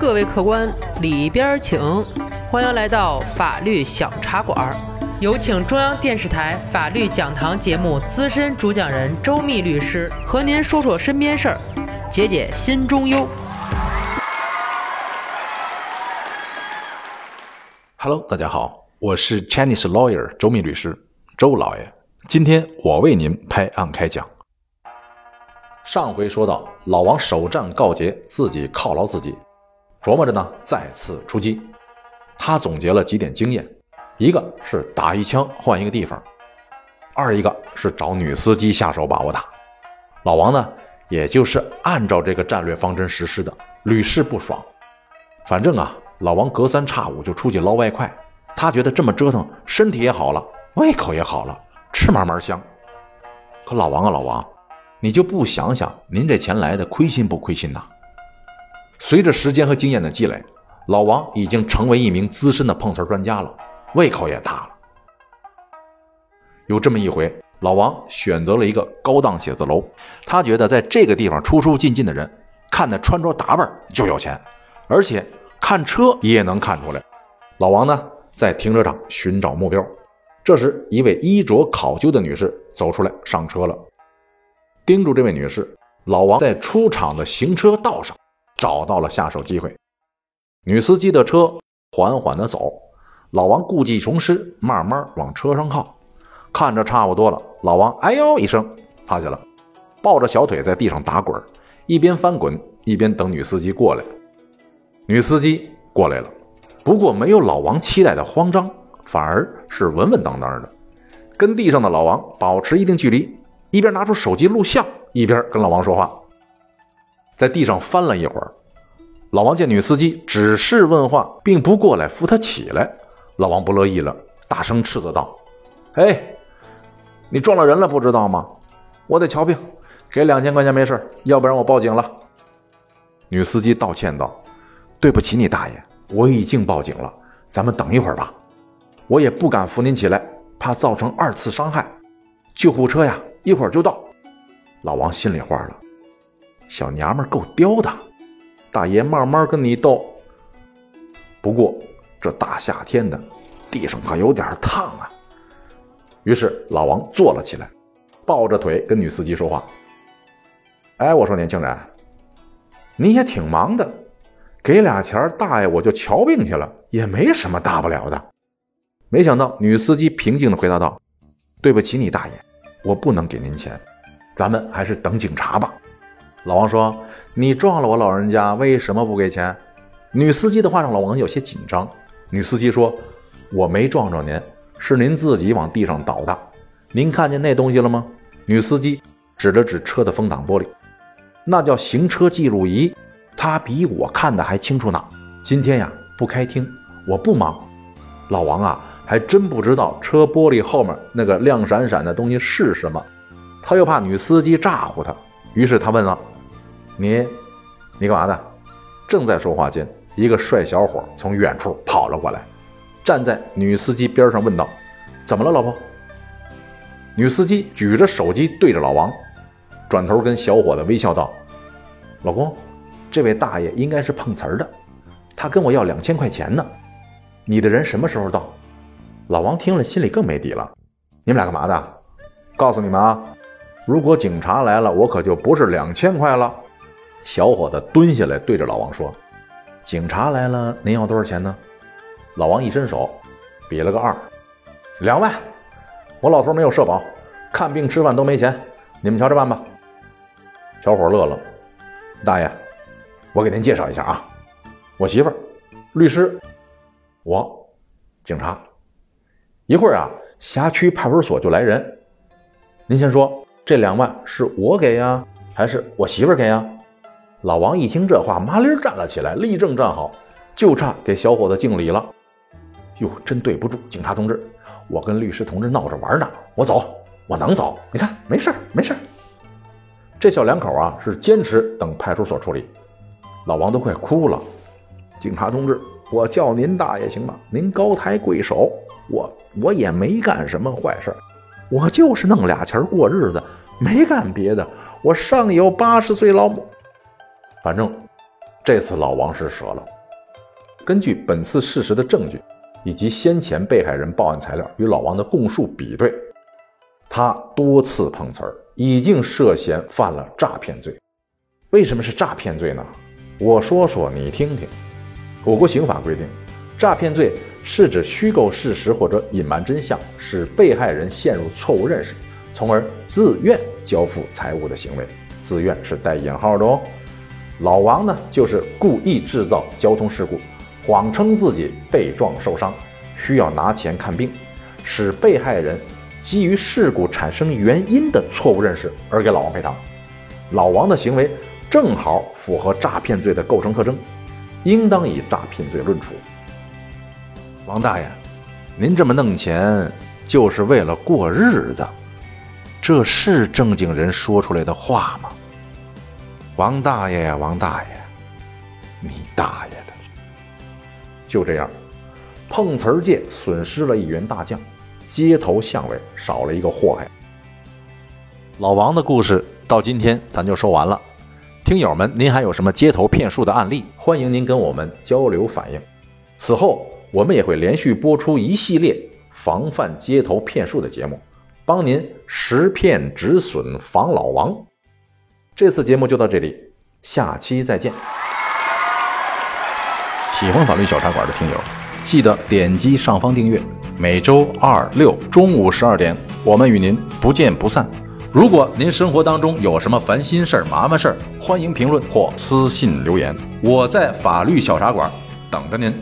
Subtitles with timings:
[0.00, 1.78] 各位客官，里边请，
[2.50, 4.74] 欢迎来到法律小茶馆。
[5.20, 11.60] 有请中央电视台法律讲堂节目资深主讲人周密律师和您说说身边事儿，
[12.10, 13.28] 解解心中忧。
[17.98, 20.98] Hello，大家好，我是 Chinese lawyer 周密律师，
[21.36, 21.92] 周老爷。
[22.26, 24.26] 今天我为您拍案开讲。
[25.84, 29.34] 上回说到，老王首战告捷，自己犒劳自己，
[30.02, 31.60] 琢磨着呢再次出击。
[32.38, 33.66] 他总结了几点经验：
[34.16, 36.18] 一个是打一枪换一个地方；
[37.14, 39.44] 二一个是找女司机下手把我打。
[40.22, 40.68] 老王呢，
[41.10, 44.62] 也就是按照这个战略方针实施的，屡试不爽。
[45.44, 48.10] 反正啊，老王隔三差五就出去捞外快，
[48.56, 50.42] 他觉得这么折腾，身体也好了，
[50.74, 51.58] 胃口也好了，
[51.92, 52.58] 吃嘛嘛香。
[53.66, 54.46] 可老王啊，老王，
[54.98, 57.82] 你就不想想您这钱来的亏心不亏心呐？
[59.02, 60.44] 随着时间和经验的积累，
[60.88, 63.52] 老王已经成为一名资深的碰瓷专家了，
[63.94, 64.70] 胃口也大了。
[66.66, 69.82] 有这么一回，老王选择了一个高档写字楼，
[70.26, 72.30] 他觉得在这个地方出出进进的人，
[72.70, 74.38] 看那穿着打扮就有钱，
[74.86, 75.26] 而且
[75.58, 77.02] 看车也能看出来。
[77.56, 79.84] 老王呢，在停车场寻找目标。
[80.44, 83.76] 这时，一位衣着考究的女士走出来上车了。
[84.84, 88.14] 盯住这位女士，老王在出厂的行车道上
[88.60, 89.74] 找到了下手机会。
[90.66, 91.54] 女司机的车
[91.96, 92.74] 缓缓地走，
[93.30, 95.96] 老王故技重施，慢慢往车上靠。
[96.52, 99.40] 看着差不多了，老王哎呦一声趴下了，
[100.02, 101.42] 抱着小腿在地上打滚，
[101.86, 104.04] 一边翻滚一边等女司机过来。
[105.06, 106.28] 女司机过来了，
[106.84, 108.68] 不过没有老王期待的慌张，
[109.06, 110.70] 反而是稳稳当当的，
[111.38, 113.38] 跟地上的老王保持一定距离，
[113.70, 116.12] 一边拿出手机录像，一边跟老王说话。
[117.40, 118.52] 在地上翻了一会儿，
[119.30, 122.92] 老王见女司机只是问话，并不过来扶她起来，
[123.36, 124.14] 老王不乐意了，
[124.46, 125.34] 大声斥责道
[125.96, 126.20] ：“哎！”
[127.30, 128.46] 你撞了人了，不知道吗？
[129.06, 129.56] 我得瞧病，
[130.10, 132.12] 给两千块钱没事，要不然我报警了。
[133.30, 134.38] 女司机道歉道
[135.00, 137.10] ：“对不起，你大爷，我已经报警了，
[137.46, 138.34] 咱们等一会儿吧。
[139.06, 140.22] 我也不敢扶您起来，
[140.58, 141.90] 怕造成二次伤害。
[142.54, 143.98] 救护车呀，一会儿就到。”
[144.84, 145.76] 老王心里话了，
[146.70, 147.90] 小娘们够刁的，
[148.70, 150.06] 大爷慢慢跟你斗。
[151.42, 151.74] 不过
[152.20, 153.20] 这大夏天的，
[153.68, 155.10] 地上可有点烫啊。
[156.22, 157.68] 于是老王坐了起来，
[158.24, 159.66] 抱着腿跟女司机说话
[160.98, 161.76] ：“哎，我说年轻人，
[162.94, 163.92] 你也挺忙的，
[164.62, 168.24] 给俩钱，大爷我就瞧病去了，也没什么大不了的。”
[169.10, 171.02] 没想到女司机平静地回答道
[171.60, 172.34] ：“对不起，你大爷，
[172.84, 173.78] 我不能给您钱，
[174.36, 175.74] 咱们还是等警察吧。”
[176.44, 176.96] 老王说
[177.34, 179.54] ：“你撞了我老人家，为什么不给钱？”
[180.12, 181.88] 女司机的话让老王有些紧张。
[182.30, 182.94] 女司机说
[183.52, 184.40] ：“我没撞着您。”
[184.82, 186.38] 是您自己往地上倒的，
[186.92, 188.02] 您看见那东西了吗？
[188.46, 189.02] 女司机
[189.36, 190.66] 指了指车的风挡玻璃，
[191.44, 192.90] 那叫行车记录仪，
[193.36, 195.04] 她比我看的还清楚呢。
[195.44, 196.66] 今天呀不开庭，
[197.06, 197.60] 我不忙。
[198.30, 203.04] 老王啊，还真不知道车玻璃后面那个亮闪闪的东西是什么，
[203.62, 205.14] 他又怕女司机咋呼他，
[205.52, 206.18] 于是他问了
[207.00, 207.26] ：“你，
[207.98, 208.38] 你干嘛的？”
[209.08, 212.42] 正在说话间，一个帅小伙从远处跑了过来。
[213.02, 214.68] 站在女司机边上问道
[215.24, 215.74] ：“怎么了，老婆？”
[217.16, 219.10] 女司机举着手机对着老王，
[219.88, 221.32] 转头跟小伙子微笑道
[222.22, 222.54] ：“老公，
[223.10, 224.70] 这位大爷应该是碰瓷儿的，
[225.34, 226.64] 他跟我要两千块钱呢。
[227.46, 228.52] 你的人什么时候到？”
[229.28, 230.70] 老王听了心里更没底了
[231.24, 231.98] ：“你们俩干嘛的？
[232.56, 233.18] 告诉你们啊，
[233.86, 236.54] 如果警察来了，我可就不是两千块了。”
[237.22, 239.14] 小伙子蹲下来对着老王说
[239.84, 241.54] ：“警察来了，您要多少钱呢？”
[242.36, 243.10] 老王一伸手，
[243.68, 244.16] 比了个二，
[245.00, 245.32] 两万。
[246.20, 247.02] 我老头没有社保，
[247.52, 248.58] 看病吃饭都没钱，
[249.00, 249.62] 你们瞧着办吧。
[250.82, 251.38] 小伙乐了，
[252.24, 252.50] 大爷，
[253.32, 254.28] 我给您介绍一下啊，
[254.96, 255.34] 我媳妇儿，
[255.92, 256.38] 律师，
[257.22, 257.68] 我，
[258.22, 258.58] 警察。
[259.66, 261.98] 一会儿啊，辖区派出所就来人。
[262.86, 265.24] 您先说，这两万是我给呀，
[265.54, 266.64] 还是我媳妇儿给呀？
[267.42, 270.12] 老王一听这话，麻溜站了起来，立正站好，
[270.54, 272.04] 就差给小伙子敬礼了。
[272.98, 274.46] 哟，真对不住，警察同志，
[274.88, 276.84] 我跟律师同志闹着玩呢，我走，
[277.26, 277.78] 我能走。
[277.92, 278.98] 你看，没事儿没事儿
[280.18, 282.68] 这小两口啊，是坚持等派出所处理。
[283.46, 284.38] 老王都快哭了。
[285.18, 285.80] 警察同志，
[286.12, 287.34] 我叫您大爷行吗？
[287.48, 288.70] 您高抬贵手，
[289.08, 291.10] 我我也没干什么坏事，
[291.70, 293.42] 我就是弄俩钱过日子，
[293.80, 294.66] 没干别的。
[295.02, 296.66] 我上有八十岁老母，
[297.62, 297.92] 反正
[298.64, 299.84] 这次老王是折了。
[300.84, 302.40] 根据本次事实的证据，
[302.84, 306.12] 以及先前被害人报案材料与老王的供述比对，
[307.08, 310.98] 他多次碰瓷儿，已经涉嫌犯了诈骗罪。
[311.68, 312.84] 为什么是诈骗罪呢？
[313.38, 314.66] 我说说你听听。
[315.44, 316.26] 我国刑法规定，
[316.78, 322.14] 诈骗罪是指虚构事实或者隐瞒真相，使被害人陷入错误认识，
[322.52, 325.06] 从而自愿交付财物的行为。
[325.42, 326.80] 自愿是带引号的哦。
[327.60, 330.40] 老王呢，就是故意制造交通事故，
[330.86, 332.74] 谎称自己被撞受伤，
[333.16, 334.32] 需要拿钱看病，
[334.82, 335.78] 使被害人
[336.20, 339.76] 基于事故产生原因的错误认识而给老王赔偿。
[340.50, 341.30] 老王的行为
[341.68, 343.96] 正好符合诈骗罪的构成特征。
[344.64, 346.12] 应当以诈骗罪论处。
[347.64, 348.06] 王大爷，
[348.76, 349.90] 您这么弄钱
[350.26, 351.86] 就是为了过日子，
[352.78, 355.30] 这是正经人说出来的话吗？
[356.60, 357.88] 王大爷呀，王大爷，
[359.00, 359.94] 你大爷的！
[361.26, 361.70] 就这样，
[362.50, 364.60] 碰瓷儿界损失了一员大将，
[365.06, 367.10] 街头巷尾少了一个祸害。
[368.58, 371.00] 老王的故事到今天咱就说完了。
[371.64, 373.86] 听友们，您还有什么街头骗术的案例？
[373.96, 375.80] 欢迎您跟我们交流反映。
[376.36, 378.94] 此后，我们也会连续播出一系列
[379.30, 381.18] 防范街头骗术的节目，
[381.64, 384.54] 帮您识骗止损，防老王。
[385.60, 386.56] 这次节目就到这里，
[387.02, 387.92] 下期再见。
[390.32, 391.56] 喜欢法律小茶馆的听友，
[392.02, 393.60] 记得点击上方订阅。
[393.98, 397.86] 每周二六中午十二点，我们与您不见不散。
[398.32, 405.10] 如果您生活当中有什么烦心事儿、麻烦事儿，欢迎评论或私信留言，我在法律小茶馆
[405.50, 405.92] 等着您。